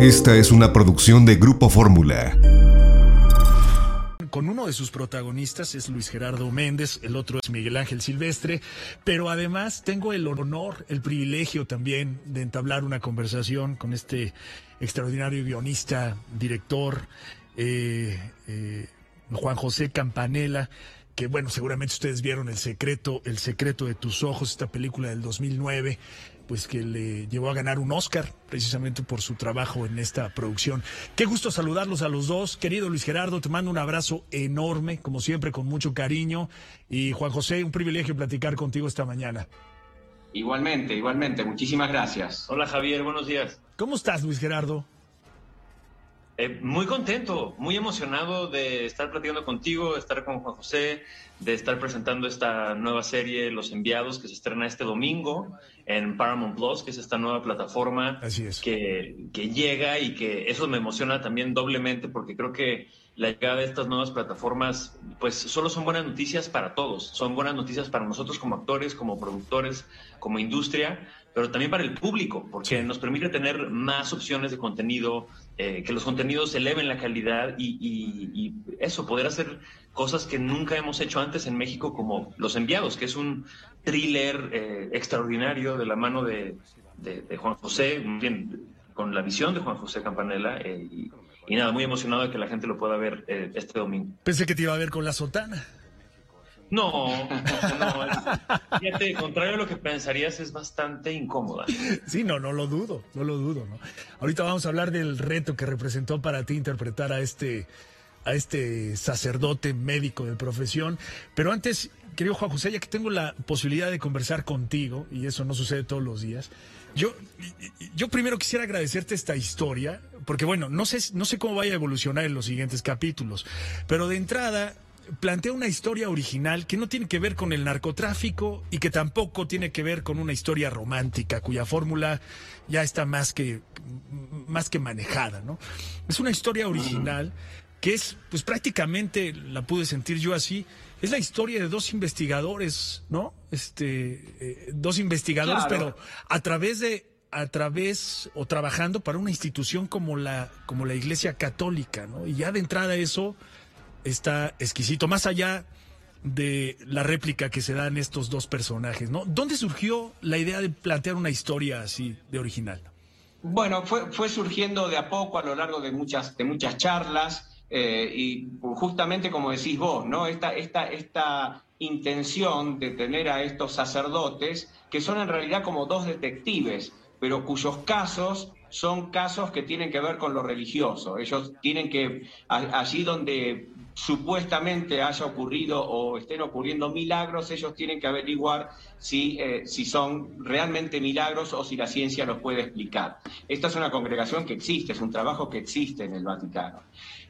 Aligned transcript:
Esta 0.00 0.36
es 0.36 0.52
una 0.52 0.72
producción 0.72 1.26
de 1.26 1.34
Grupo 1.34 1.68
Fórmula. 1.68 2.38
Con 4.30 4.48
uno 4.48 4.68
de 4.68 4.72
sus 4.72 4.92
protagonistas 4.92 5.74
es 5.74 5.88
Luis 5.88 6.08
Gerardo 6.08 6.52
Méndez, 6.52 7.00
el 7.02 7.16
otro 7.16 7.40
es 7.42 7.50
Miguel 7.50 7.76
Ángel 7.76 8.00
Silvestre, 8.00 8.60
pero 9.02 9.28
además 9.28 9.82
tengo 9.82 10.12
el 10.12 10.28
honor, 10.28 10.86
el 10.88 11.00
privilegio 11.00 11.66
también 11.66 12.20
de 12.26 12.42
entablar 12.42 12.84
una 12.84 13.00
conversación 13.00 13.74
con 13.74 13.92
este 13.92 14.34
extraordinario 14.78 15.42
guionista, 15.42 16.16
director, 16.38 17.08
eh, 17.56 18.20
eh, 18.46 18.86
Juan 19.32 19.56
José 19.56 19.90
Campanella, 19.90 20.70
que 21.16 21.26
bueno, 21.26 21.48
seguramente 21.48 21.94
ustedes 21.94 22.22
vieron 22.22 22.48
El 22.48 22.56
secreto, 22.56 23.20
El 23.24 23.38
secreto 23.38 23.86
de 23.86 23.96
tus 23.96 24.22
ojos, 24.22 24.52
esta 24.52 24.68
película 24.68 25.08
del 25.08 25.22
2009, 25.22 25.98
pues 26.48 26.66
que 26.66 26.82
le 26.82 27.28
llevó 27.28 27.50
a 27.50 27.54
ganar 27.54 27.78
un 27.78 27.92
Oscar 27.92 28.32
precisamente 28.48 29.02
por 29.02 29.20
su 29.20 29.34
trabajo 29.34 29.86
en 29.86 29.98
esta 29.98 30.34
producción. 30.34 30.82
Qué 31.14 31.26
gusto 31.26 31.50
saludarlos 31.50 32.02
a 32.02 32.08
los 32.08 32.26
dos. 32.26 32.56
Querido 32.56 32.88
Luis 32.88 33.04
Gerardo, 33.04 33.40
te 33.40 33.50
mando 33.50 33.70
un 33.70 33.78
abrazo 33.78 34.24
enorme, 34.30 34.98
como 34.98 35.20
siempre, 35.20 35.52
con 35.52 35.66
mucho 35.66 35.94
cariño. 35.94 36.48
Y 36.88 37.12
Juan 37.12 37.30
José, 37.30 37.62
un 37.62 37.70
privilegio 37.70 38.16
platicar 38.16 38.56
contigo 38.56 38.88
esta 38.88 39.04
mañana. 39.04 39.46
Igualmente, 40.32 40.94
igualmente. 40.94 41.44
Muchísimas 41.44 41.90
gracias. 41.90 42.48
Hola 42.48 42.66
Javier, 42.66 43.02
buenos 43.02 43.26
días. 43.26 43.60
¿Cómo 43.76 43.94
estás, 43.94 44.22
Luis 44.22 44.40
Gerardo? 44.40 44.84
Eh, 46.40 46.60
muy 46.62 46.86
contento, 46.86 47.56
muy 47.58 47.74
emocionado 47.74 48.46
de 48.46 48.86
estar 48.86 49.10
platicando 49.10 49.44
contigo, 49.44 49.94
de 49.94 49.98
estar 49.98 50.24
con 50.24 50.38
Juan 50.38 50.54
José, 50.54 51.02
de 51.40 51.52
estar 51.52 51.80
presentando 51.80 52.28
esta 52.28 52.76
nueva 52.76 53.02
serie 53.02 53.50
Los 53.50 53.72
Enviados 53.72 54.20
que 54.20 54.28
se 54.28 54.34
estrena 54.34 54.64
este 54.64 54.84
domingo 54.84 55.58
en 55.84 56.16
Paramount 56.16 56.54
Plus, 56.54 56.84
que 56.84 56.92
es 56.92 56.98
esta 56.98 57.18
nueva 57.18 57.42
plataforma 57.42 58.20
Que, 58.62 59.16
que 59.32 59.50
llega 59.50 59.98
y 59.98 60.14
que 60.14 60.48
eso 60.48 60.68
me 60.68 60.76
emociona 60.76 61.20
también 61.20 61.54
doblemente 61.54 62.08
porque 62.08 62.36
creo 62.36 62.52
que 62.52 62.86
la 63.16 63.30
llegada 63.30 63.56
de 63.56 63.64
estas 63.64 63.88
nuevas 63.88 64.12
plataformas, 64.12 64.96
pues 65.18 65.34
solo 65.34 65.68
son 65.68 65.84
buenas 65.84 66.06
noticias 66.06 66.48
para 66.48 66.76
todos. 66.76 67.08
Son 67.08 67.34
buenas 67.34 67.56
noticias 67.56 67.90
para 67.90 68.04
nosotros 68.04 68.38
como 68.38 68.54
actores, 68.54 68.94
como 68.94 69.18
productores, 69.18 69.84
como 70.20 70.38
industria, 70.38 71.00
pero 71.34 71.50
también 71.50 71.70
para 71.70 71.82
el 71.82 71.94
público, 71.94 72.48
porque 72.50 72.80
nos 72.82 72.98
permite 72.98 73.28
tener 73.28 73.70
más 73.70 74.12
opciones 74.12 74.52
de 74.52 74.58
contenido, 74.58 75.26
eh, 75.60 75.82
que 75.82 75.92
los 75.92 76.04
contenidos 76.04 76.54
eleven 76.54 76.86
la 76.86 76.98
calidad 76.98 77.56
y, 77.58 78.54
eso, 78.78 79.06
poder 79.06 79.26
hacer 79.26 79.58
cosas 79.92 80.24
que 80.24 80.38
nunca 80.38 80.76
hemos 80.76 81.00
hecho 81.00 81.18
antes 81.18 81.48
en 81.48 81.58
México, 81.58 81.92
como 81.92 82.32
Los 82.36 82.54
Enviados, 82.54 82.96
que 82.96 83.06
es 83.06 83.16
un 83.16 83.44
thriller 83.82 84.50
eh, 84.52 84.90
extraordinario 84.92 85.76
de 85.76 85.84
la 85.84 85.96
mano 85.96 86.22
de, 86.22 86.56
Juan 87.36 87.54
José, 87.54 87.98
bien, 87.98 88.68
con 88.94 89.12
la 89.12 89.22
visión 89.22 89.52
de 89.52 89.60
Juan 89.60 89.78
José 89.78 90.00
Campanella. 90.00 90.58
Eh, 90.58 91.10
y, 91.48 91.56
nada, 91.56 91.72
muy 91.72 91.82
emocionado 91.82 92.22
de 92.22 92.30
que 92.30 92.38
la 92.38 92.46
gente 92.46 92.68
lo 92.68 92.78
pueda 92.78 92.96
ver 92.96 93.24
este 93.26 93.80
domingo. 93.80 94.12
Pensé 94.22 94.46
que 94.46 94.54
te 94.54 94.62
iba 94.62 94.74
a 94.74 94.78
ver 94.78 94.90
con 94.90 95.04
la 95.04 95.12
sotana. 95.12 95.66
No, 96.70 97.08
no, 97.28 98.78
fíjate, 98.78 99.14
contrario 99.14 99.54
a 99.54 99.56
lo 99.56 99.66
que 99.66 99.76
pensarías, 99.76 100.38
es 100.40 100.52
bastante 100.52 101.12
incómoda. 101.12 101.64
Sí, 102.06 102.24
no, 102.24 102.38
no 102.38 102.52
lo 102.52 102.66
dudo, 102.66 103.02
no 103.14 103.24
lo 103.24 103.36
dudo, 103.36 103.66
¿no? 103.66 103.78
Ahorita 104.20 104.42
vamos 104.42 104.66
a 104.66 104.68
hablar 104.68 104.90
del 104.90 105.18
reto 105.18 105.56
que 105.56 105.64
representó 105.64 106.20
para 106.20 106.44
ti 106.44 106.54
interpretar 106.54 107.12
a 107.12 107.20
este, 107.20 107.66
a 108.24 108.34
este 108.34 108.96
sacerdote 108.96 109.72
médico 109.72 110.26
de 110.26 110.36
profesión, 110.36 110.98
pero 111.34 111.52
antes, 111.52 111.90
querido 112.16 112.34
Juan 112.34 112.50
José, 112.50 112.70
ya 112.70 112.80
que 112.80 112.88
tengo 112.88 113.08
la 113.08 113.34
posibilidad 113.46 113.90
de 113.90 113.98
conversar 113.98 114.44
contigo, 114.44 115.06
y 115.10 115.26
eso 115.26 115.44
no 115.44 115.54
sucede 115.54 115.84
todos 115.84 116.02
los 116.02 116.20
días, 116.20 116.50
yo, 116.94 117.14
yo 117.94 118.08
primero 118.08 118.38
quisiera 118.38 118.64
agradecerte 118.64 119.14
esta 119.14 119.36
historia, 119.36 120.02
porque 120.26 120.44
bueno, 120.44 120.68
no 120.68 120.84
sé, 120.84 120.98
no 121.14 121.24
sé 121.24 121.38
cómo 121.38 121.54
vaya 121.54 121.72
a 121.72 121.76
evolucionar 121.76 122.24
en 122.24 122.34
los 122.34 122.46
siguientes 122.46 122.82
capítulos, 122.82 123.46
pero 123.86 124.08
de 124.08 124.16
entrada 124.16 124.74
plantea 125.20 125.52
una 125.52 125.66
historia 125.66 126.08
original 126.08 126.66
que 126.66 126.76
no 126.76 126.88
tiene 126.88 127.08
que 127.08 127.18
ver 127.18 127.34
con 127.34 127.52
el 127.52 127.64
narcotráfico 127.64 128.62
y 128.70 128.78
que 128.78 128.90
tampoco 128.90 129.46
tiene 129.46 129.72
que 129.72 129.82
ver 129.82 130.02
con 130.02 130.18
una 130.18 130.32
historia 130.32 130.70
romántica 130.70 131.40
cuya 131.40 131.64
fórmula 131.64 132.20
ya 132.68 132.82
está 132.82 133.06
más 133.06 133.32
que 133.32 133.60
más 134.46 134.70
que 134.70 134.78
manejada, 134.78 135.40
¿no? 135.40 135.58
Es 136.08 136.20
una 136.20 136.30
historia 136.30 136.68
original 136.68 137.32
que 137.80 137.94
es 137.94 138.16
pues 138.30 138.42
prácticamente 138.42 139.32
la 139.32 139.66
pude 139.66 139.86
sentir 139.86 140.18
yo 140.18 140.34
así, 140.34 140.66
es 141.00 141.10
la 141.10 141.18
historia 141.18 141.60
de 141.60 141.68
dos 141.68 141.92
investigadores, 141.92 143.04
¿no? 143.08 143.34
Este 143.50 144.24
eh, 144.40 144.70
dos 144.74 144.98
investigadores, 144.98 145.64
pero 145.68 145.96
a 146.28 146.40
través 146.40 146.80
de 146.80 147.06
a 147.30 147.46
través 147.46 148.30
o 148.34 148.46
trabajando 148.46 149.00
para 149.00 149.18
una 149.18 149.30
institución 149.30 149.86
como 149.86 150.16
la 150.16 150.50
como 150.66 150.86
la 150.86 150.94
Iglesia 150.94 151.34
Católica, 151.34 152.06
¿no? 152.06 152.26
Y 152.26 152.34
ya 152.34 152.52
de 152.52 152.60
entrada 152.60 152.94
eso 152.96 153.36
está 154.04 154.54
exquisito, 154.58 155.08
más 155.08 155.26
allá 155.26 155.64
de 156.22 156.76
la 156.86 157.02
réplica 157.02 157.50
que 157.50 157.60
se 157.60 157.74
dan 157.74 157.96
estos 157.96 158.30
dos 158.30 158.46
personajes, 158.46 159.10
¿no? 159.10 159.24
¿Dónde 159.24 159.56
surgió 159.56 160.12
la 160.20 160.38
idea 160.38 160.60
de 160.60 160.68
plantear 160.70 161.16
una 161.16 161.30
historia 161.30 161.82
así 161.82 162.16
de 162.30 162.38
original? 162.38 162.80
Bueno, 163.42 163.82
fue, 163.82 164.10
fue 164.10 164.28
surgiendo 164.28 164.88
de 164.88 164.96
a 164.96 165.08
poco 165.08 165.38
a 165.38 165.42
lo 165.42 165.54
largo 165.54 165.80
de 165.80 165.92
muchas, 165.92 166.36
de 166.36 166.44
muchas 166.44 166.76
charlas 166.76 167.48
eh, 167.70 168.10
y 168.14 168.48
justamente 168.60 169.30
como 169.30 169.50
decís 169.50 169.78
vos, 169.78 170.06
¿no? 170.06 170.26
Esta, 170.26 170.54
esta, 170.54 170.88
esta 170.88 171.64
intención 171.78 172.78
de 172.78 172.90
tener 172.90 173.28
a 173.28 173.42
estos 173.42 173.72
sacerdotes 173.72 174.72
que 174.90 175.00
son 175.00 175.18
en 175.18 175.28
realidad 175.28 175.62
como 175.62 175.86
dos 175.86 176.06
detectives, 176.06 176.92
pero 177.20 177.44
cuyos 177.44 177.78
casos 177.78 178.52
son 178.70 179.10
casos 179.10 179.50
que 179.50 179.62
tienen 179.62 179.90
que 179.90 180.00
ver 180.00 180.18
con 180.18 180.34
lo 180.34 180.42
religioso. 180.42 181.18
Ellos 181.18 181.52
tienen 181.62 181.90
que, 181.90 182.28
allí 182.48 183.04
donde 183.04 183.68
supuestamente 183.98 185.02
haya 185.02 185.26
ocurrido 185.26 185.82
o 185.82 186.18
estén 186.18 186.40
ocurriendo 186.40 186.88
milagros, 186.88 187.50
ellos 187.50 187.74
tienen 187.74 187.98
que 187.98 188.06
averiguar 188.06 188.70
si, 188.96 189.38
eh, 189.40 189.66
si 189.66 189.84
son 189.84 190.44
realmente 190.44 191.00
milagros 191.00 191.52
o 191.52 191.64
si 191.64 191.76
la 191.76 191.88
ciencia 191.88 192.24
los 192.24 192.38
puede 192.38 192.60
explicar. 192.60 193.18
Esta 193.48 193.66
es 193.66 193.74
una 193.74 193.90
congregación 193.90 194.46
que 194.46 194.54
existe, 194.54 194.92
es 194.92 195.00
un 195.00 195.10
trabajo 195.10 195.50
que 195.50 195.58
existe 195.58 196.04
en 196.04 196.14
el 196.14 196.22
Vaticano. 196.22 196.82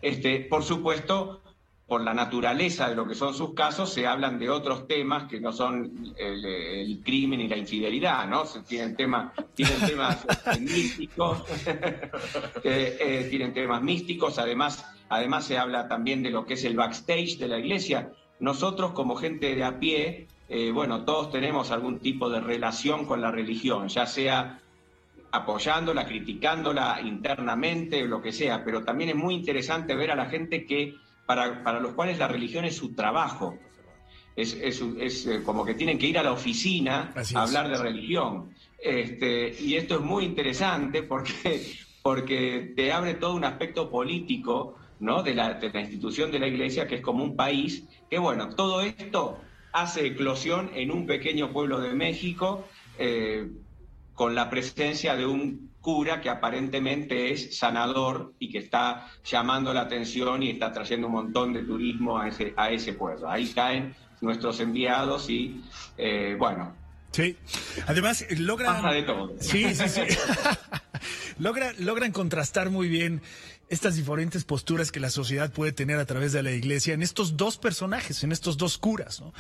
Este, 0.03 0.41
por 0.41 0.63
supuesto, 0.63 1.41
por 1.89 2.03
la 2.03 2.15
naturaleza 2.15 2.89
de 2.89 2.95
lo 2.95 3.09
que 3.09 3.17
son 3.17 3.35
sus 3.35 3.55
casos, 3.55 3.93
se 3.93 4.07
hablan 4.07 4.39
de 4.39 4.51
otros 4.51 4.87
temas 4.87 5.29
que 5.29 5.41
no 5.41 5.53
son 5.53 6.13
el, 6.17 7.01
crimen 7.03 7.41
y 7.41 7.49
la 7.49 7.57
infidelidad, 7.57 8.29
¿no? 8.29 8.45
Tienen, 8.67 8.95
temas 8.95 9.33
tienen 9.55 9.81
temas 9.81 10.25
este, 10.29 10.61
místicos, 10.61 11.43
eh, 12.63 13.27
tienen 13.31 13.55
temas 13.55 13.83
místicos, 13.83 14.39
además 14.39 14.85
Además 15.09 15.47
se 15.47 15.59
habla 15.59 15.89
también 15.89 16.23
de 16.23 16.31
lo 16.31 16.45
que 16.45 16.55
es 16.55 16.65
el 16.65 16.77
backstage 16.77 17.39
de 17.39 17.49
la 17.49 17.59
iglesia. 17.59 18.13
Nosotros 18.41 18.93
como 18.93 19.17
gente 19.17 19.55
de 19.55 19.65
a 19.65 19.79
pie, 19.79 20.29
eh, 20.49 20.71
bueno, 20.71 21.05
todos 21.05 21.31
tenemos 21.33 21.71
algún 21.71 21.99
tipo 21.99 22.29
de 22.29 22.41
relación 22.41 23.07
con 23.07 23.21
la 23.21 23.31
religión, 23.31 23.89
ya 23.89 24.07
sea 24.07 24.61
apoyándola, 25.31 26.07
criticándola 26.07 27.01
internamente, 27.03 28.07
lo 28.07 28.23
que 28.23 28.33
sea, 28.33 28.65
pero 28.65 28.85
también 28.85 29.11
es 29.11 29.17
muy 29.17 29.35
interesante 29.35 29.95
ver 29.95 30.11
a 30.11 30.17
la 30.17 30.27
gente 30.27 30.65
que, 30.65 30.95
para, 31.29 31.63
para 31.63 31.79
los 31.79 31.93
cuales 31.93 32.19
la 32.19 32.27
religión 32.27 32.65
es 32.65 32.75
su 32.75 32.95
trabajo. 32.95 33.59
Es, 34.35 34.55
es, 34.55 35.27
eh, 35.27 35.43
como 35.45 35.63
que 35.63 35.75
tienen 35.75 35.99
que 35.99 36.07
ir 36.07 36.17
a 36.17 36.23
la 36.23 36.33
oficina 36.33 37.13
a 37.35 37.43
hablar 37.43 37.69
de 37.69 37.77
religión. 37.77 38.55
Este, 38.83 39.55
y 39.61 39.75
esto 39.75 39.97
es 39.97 40.01
muy 40.01 40.25
interesante 40.25 41.03
porque, 41.03 41.75
porque 42.03 42.73
te 42.75 42.93
abre 42.93 43.13
todo 43.13 43.35
un 43.35 43.45
aspecto 43.45 43.91
político 43.91 44.77
¿no? 45.01 45.23
de, 45.23 45.35
la, 45.35 45.61
institución 45.75 46.31
de 46.31 46.39
la 46.39 46.47
Iglesia, 46.47 46.87
que 46.87 46.95
es 46.95 47.03
como 47.03 47.23
un 47.23 47.37
país, 47.37 47.85
que 48.09 48.19
bueno, 48.19 48.55
todo 48.55 48.81
esto 48.81 49.39
hace 49.73 50.07
eclosión 50.07 50.71
en 50.73 50.91
un 50.91 51.07
pequeño 51.07 51.53
pueblo 51.53 51.79
de 51.79 51.93
México, 51.93 52.65
eh, 52.99 53.51
con 54.15 54.35
la 54.35 54.49
presencia 54.49 55.15
de 55.15 55.27
un 55.27 55.73
cura 55.89 56.21
que 56.21 56.29
aparentemente 56.29 57.33
es 57.33 57.57
sanador 57.57 58.35
y 58.39 58.51
que 58.51 58.59
está 58.59 59.09
llamando 59.25 59.73
la 59.73 59.81
atención 59.81 60.43
y 60.43 60.51
está 60.51 60.71
trayendo 60.71 61.07
un 61.07 61.15
montón 61.15 61.55
de 61.55 61.63
turismo 61.63 62.19
a 62.21 62.29
ese, 62.29 62.53
a 62.59 62.71
ese 62.71 62.93
pueblo. 62.93 63.31
Ahí 63.31 63.47
caen 63.55 63.95
nuestros 64.21 64.61
enviados 64.61 65.31
y, 65.31 65.65
eh, 65.97 66.37
bueno. 66.39 66.77
Sí, 67.11 67.35
además 67.87 68.27
logran... 68.37 68.83
Pasa 68.83 68.93
de 68.93 69.03
todo. 69.03 69.33
Sí, 69.41 69.75
sí, 69.75 69.89
sí. 69.89 70.03
Logra, 71.39 71.73
logran 71.79 72.13
contrastar 72.13 72.69
muy 72.69 72.89
bien 72.89 73.23
estas 73.71 73.97
diferentes 73.97 74.45
posturas 74.45 74.91
que 74.91 75.01
la 75.01 75.11
sociedad 75.11 75.53
puede 75.53 75.73
tener 75.73 75.99
a 75.99 76.07
través 76.07 76.33
de 76.33 76.43
la 76.43 76.53
iglesia 76.53 76.95
en 76.95 77.03
estos 77.03 77.37
dos 77.37 77.59
personajes, 77.59 78.25
en 78.25 78.33
estos 78.33 78.57
dos 78.57 78.79
curas. 78.79 79.21
¿no? 79.21 79.33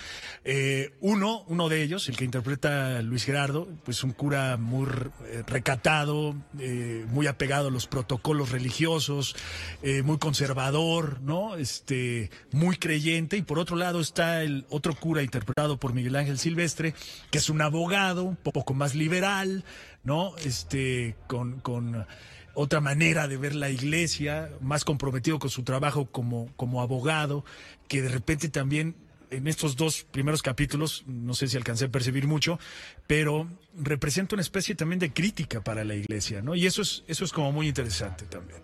Eh, 0.45 0.93
uno, 1.01 1.45
uno 1.47 1.69
de 1.69 1.83
ellos, 1.83 2.09
el 2.09 2.17
que 2.17 2.25
interpreta 2.25 3.01
Luis 3.03 3.25
Gerardo, 3.25 3.69
pues 3.85 4.05
un 4.05 4.13
cura 4.13 4.57
muy 4.57 4.89
eh, 5.27 5.43
recatado, 5.47 6.37
eh, 6.59 7.07
muy 7.09 7.27
apegado 7.27 7.69
a 7.69 7.71
los 7.71 7.87
protocolos 7.87 8.51
religiosos, 8.51 9.35
muy 10.05 10.19
conservador, 10.19 11.21
¿no? 11.23 11.57
Este, 11.57 12.31
muy 12.53 12.77
creyente. 12.77 13.37
Y 13.37 13.43
por 13.43 13.59
otro 13.59 13.77
lado 13.77 14.01
está 14.01 14.43
el 14.43 14.67
otro 14.69 14.95
cura 14.95 15.23
interpretado 15.23 15.79
por 15.79 15.95
Miguel 15.95 16.17
Ángel 16.17 16.39
Silvestre, 16.39 16.95
que 17.31 17.39
es 17.39 17.49
un 17.49 17.61
abogado 17.61 18.25
un 18.25 18.37
poco 18.37 18.75
más 18.75 18.95
liberal, 18.95 19.65
¿no? 20.05 20.37
Este, 20.39 21.17
con, 21.27 21.61
con 21.61 22.07
otra 22.61 22.81
manera 22.81 23.29
de 23.29 23.37
ver 23.37 23.55
la 23.55 23.71
iglesia, 23.71 24.51
más 24.61 24.85
comprometido 24.85 25.39
con 25.39 25.49
su 25.49 25.63
trabajo 25.63 26.07
como, 26.07 26.53
como 26.57 26.83
abogado, 26.83 27.45
que 27.87 28.03
de 28.03 28.09
repente 28.09 28.49
también 28.49 28.97
en 29.31 29.47
estos 29.47 29.77
dos 29.77 30.03
primeros 30.11 30.43
capítulos, 30.43 31.05
no 31.07 31.35
sé 31.35 31.47
si 31.47 31.57
alcancé 31.57 31.85
a 31.85 31.89
percibir 31.89 32.27
mucho, 32.27 32.59
pero 33.07 33.49
representa 33.79 34.35
una 34.35 34.43
especie 34.43 34.75
también 34.75 34.99
de 34.99 35.13
crítica 35.13 35.63
para 35.63 35.85
la 35.85 35.95
iglesia, 35.95 36.43
¿no? 36.43 36.57
Y 36.57 36.67
eso 36.67 36.83
es, 36.83 37.05
eso 37.07 37.25
es 37.25 37.33
como 37.33 37.53
muy 37.53 37.69
interesante 37.69 38.25
también. 38.25 38.61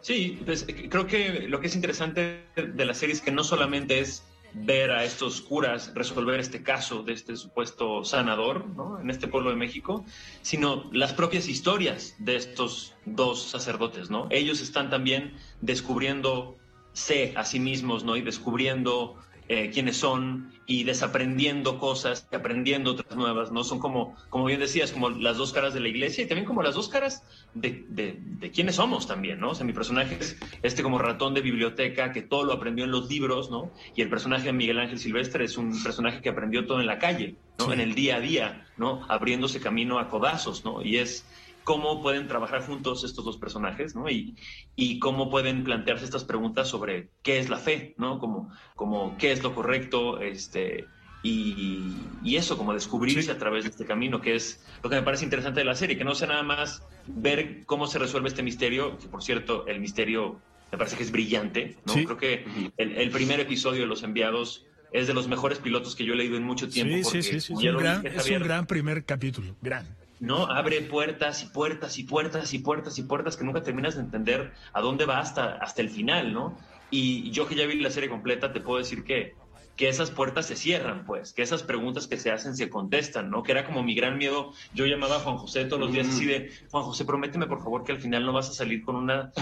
Sí, 0.00 0.42
pues 0.44 0.66
creo 0.90 1.06
que 1.06 1.46
lo 1.46 1.60
que 1.60 1.68
es 1.68 1.76
interesante 1.76 2.46
de 2.56 2.84
la 2.84 2.94
serie 2.94 3.14
es 3.14 3.20
que 3.20 3.30
no 3.30 3.44
solamente 3.44 4.00
es 4.00 4.24
ver 4.54 4.92
a 4.92 5.04
estos 5.04 5.40
curas 5.40 5.92
resolver 5.94 6.38
este 6.38 6.62
caso 6.62 7.02
de 7.02 7.12
este 7.12 7.36
supuesto 7.36 8.04
sanador 8.04 8.66
¿no? 8.68 9.00
en 9.00 9.10
este 9.10 9.26
pueblo 9.28 9.50
de 9.50 9.56
México, 9.56 10.04
sino 10.42 10.88
las 10.92 11.12
propias 11.12 11.48
historias 11.48 12.14
de 12.18 12.36
estos 12.36 12.94
dos 13.04 13.42
sacerdotes, 13.42 14.10
¿no? 14.10 14.28
Ellos 14.30 14.60
están 14.60 14.90
también 14.90 15.34
descubriéndose 15.60 17.34
a 17.36 17.44
sí 17.44 17.58
mismos, 17.58 18.04
¿no? 18.04 18.16
Y 18.16 18.22
descubriendo 18.22 19.16
eh, 19.48 19.70
quiénes 19.72 19.98
son 19.98 20.52
y 20.66 20.84
desaprendiendo 20.84 21.78
cosas 21.78 22.26
y 22.32 22.36
aprendiendo 22.36 22.92
otras 22.92 23.14
nuevas, 23.16 23.52
¿no? 23.52 23.62
Son 23.64 23.78
como, 23.78 24.16
como 24.30 24.46
bien 24.46 24.60
decías, 24.60 24.92
como 24.92 25.10
las 25.10 25.36
dos 25.36 25.52
caras 25.52 25.74
de 25.74 25.80
la 25.80 25.88
iglesia 25.88 26.24
y 26.24 26.26
también 26.26 26.46
como 26.46 26.62
las 26.62 26.74
dos 26.74 26.88
caras 26.88 27.22
de, 27.52 27.84
de, 27.88 28.50
quiénes 28.50 28.76
somos 28.76 29.06
también, 29.06 29.40
¿no? 29.40 29.50
O 29.50 29.54
sea, 29.54 29.66
mi 29.66 29.74
personaje 29.74 30.16
es 30.18 30.38
este 30.62 30.82
como 30.82 30.98
ratón 30.98 31.34
de 31.34 31.42
biblioteca 31.42 32.12
que 32.12 32.22
todo 32.22 32.44
lo 32.44 32.54
aprendió 32.54 32.86
en 32.86 32.90
los 32.90 33.10
libros, 33.10 33.50
¿no? 33.50 33.70
Y 33.94 34.00
el 34.00 34.08
personaje 34.08 34.46
de 34.46 34.52
Miguel 34.54 34.78
Ángel 34.78 34.98
Silvestre 34.98 35.44
es 35.44 35.58
un 35.58 35.82
personaje 35.82 36.22
que 36.22 36.30
aprendió 36.30 36.66
todo 36.66 36.80
en 36.80 36.86
la 36.86 36.98
calle, 36.98 37.36
¿no? 37.58 37.72
En 37.72 37.80
el 37.80 37.94
día 37.94 38.16
a 38.16 38.20
día, 38.20 38.66
¿no? 38.78 39.04
Abriéndose 39.08 39.60
camino 39.60 39.98
a 39.98 40.08
codazos, 40.08 40.64
¿no? 40.64 40.82
Y 40.82 40.96
es 40.96 41.26
cómo 41.64 42.02
pueden 42.02 42.28
trabajar 42.28 42.64
juntos 42.64 43.04
estos 43.04 43.24
dos 43.24 43.38
personajes, 43.38 43.94
¿no? 43.94 44.08
Y, 44.08 44.36
y 44.76 44.98
cómo 44.98 45.30
pueden 45.30 45.64
plantearse 45.64 46.04
estas 46.04 46.24
preguntas 46.24 46.68
sobre 46.68 47.08
qué 47.22 47.38
es 47.38 47.48
la 47.48 47.58
fe, 47.58 47.94
¿no? 47.96 48.18
Como, 48.18 48.50
como 48.76 49.16
qué 49.18 49.32
es 49.32 49.42
lo 49.42 49.54
correcto, 49.54 50.20
este, 50.20 50.86
y, 51.22 51.96
y 52.22 52.36
eso, 52.36 52.58
como 52.58 52.74
descubrirse 52.74 53.30
a 53.30 53.38
través 53.38 53.64
de 53.64 53.70
este 53.70 53.86
camino, 53.86 54.20
que 54.20 54.34
es 54.34 54.62
lo 54.82 54.90
que 54.90 54.96
me 54.96 55.02
parece 55.02 55.24
interesante 55.24 55.60
de 55.60 55.64
la 55.64 55.74
serie, 55.74 55.96
que 55.96 56.04
no 56.04 56.14
sea 56.14 56.28
nada 56.28 56.42
más 56.42 56.82
ver 57.06 57.64
cómo 57.64 57.86
se 57.86 57.98
resuelve 57.98 58.28
este 58.28 58.42
misterio, 58.42 58.98
que 58.98 59.08
por 59.08 59.22
cierto, 59.22 59.66
el 59.66 59.80
misterio 59.80 60.40
me 60.70 60.78
parece 60.78 60.96
que 60.96 61.02
es 61.02 61.10
brillante, 61.10 61.76
¿no? 61.86 61.94
Creo 61.94 62.16
que 62.18 62.44
el, 62.76 62.96
el 62.98 63.10
primer 63.10 63.40
episodio 63.40 63.82
de 63.82 63.86
Los 63.86 64.02
Enviados 64.02 64.66
es 64.92 65.08
de 65.08 65.14
los 65.14 65.26
mejores 65.26 65.58
pilotos 65.58 65.96
que 65.96 66.04
yo 66.04 66.14
he 66.14 66.16
leído 66.16 66.36
en 66.36 66.44
mucho 66.44 66.68
tiempo. 66.68 67.10
Sí, 67.10 67.22
sí, 67.22 67.40
sí, 67.40 67.52
es, 67.52 67.58
un 67.64 67.76
gran, 67.78 68.06
es 68.06 68.30
un 68.30 68.42
gran 68.42 68.66
primer 68.66 69.04
capítulo, 69.04 69.56
gran. 69.60 69.86
¿No? 70.20 70.46
Abre 70.46 70.80
puertas 70.82 71.42
y 71.42 71.46
puertas 71.46 71.98
y 71.98 72.04
puertas 72.04 72.52
y 72.54 72.58
puertas 72.58 72.98
y 72.98 73.02
puertas 73.02 73.36
que 73.36 73.44
nunca 73.44 73.62
terminas 73.62 73.96
de 73.96 74.02
entender 74.02 74.52
a 74.72 74.80
dónde 74.80 75.04
va 75.04 75.18
hasta, 75.18 75.54
hasta 75.56 75.82
el 75.82 75.90
final, 75.90 76.32
¿no? 76.32 76.56
Y 76.90 77.30
yo 77.30 77.46
que 77.46 77.54
ya 77.54 77.66
vi 77.66 77.80
la 77.80 77.90
serie 77.90 78.08
completa, 78.08 78.52
te 78.52 78.60
puedo 78.60 78.78
decir 78.78 79.04
que, 79.04 79.34
que 79.76 79.88
esas 79.88 80.10
puertas 80.10 80.46
se 80.46 80.54
cierran, 80.54 81.04
pues, 81.04 81.32
que 81.32 81.42
esas 81.42 81.62
preguntas 81.64 82.06
que 82.06 82.16
se 82.16 82.30
hacen 82.30 82.56
se 82.56 82.70
contestan, 82.70 83.30
¿no? 83.30 83.42
Que 83.42 83.52
era 83.52 83.64
como 83.64 83.82
mi 83.82 83.94
gran 83.94 84.16
miedo. 84.16 84.52
Yo 84.72 84.86
llamaba 84.86 85.16
a 85.16 85.20
Juan 85.20 85.36
José 85.36 85.64
todos 85.64 85.80
los 85.80 85.92
días 85.92 86.08
así 86.08 86.26
de, 86.26 86.52
Juan 86.70 86.84
José, 86.84 87.04
prométeme 87.04 87.46
por 87.46 87.62
favor 87.62 87.82
que 87.82 87.92
al 87.92 88.00
final 88.00 88.24
no 88.24 88.32
vas 88.32 88.48
a 88.50 88.52
salir 88.52 88.84
con 88.84 88.94
una, 88.94 89.32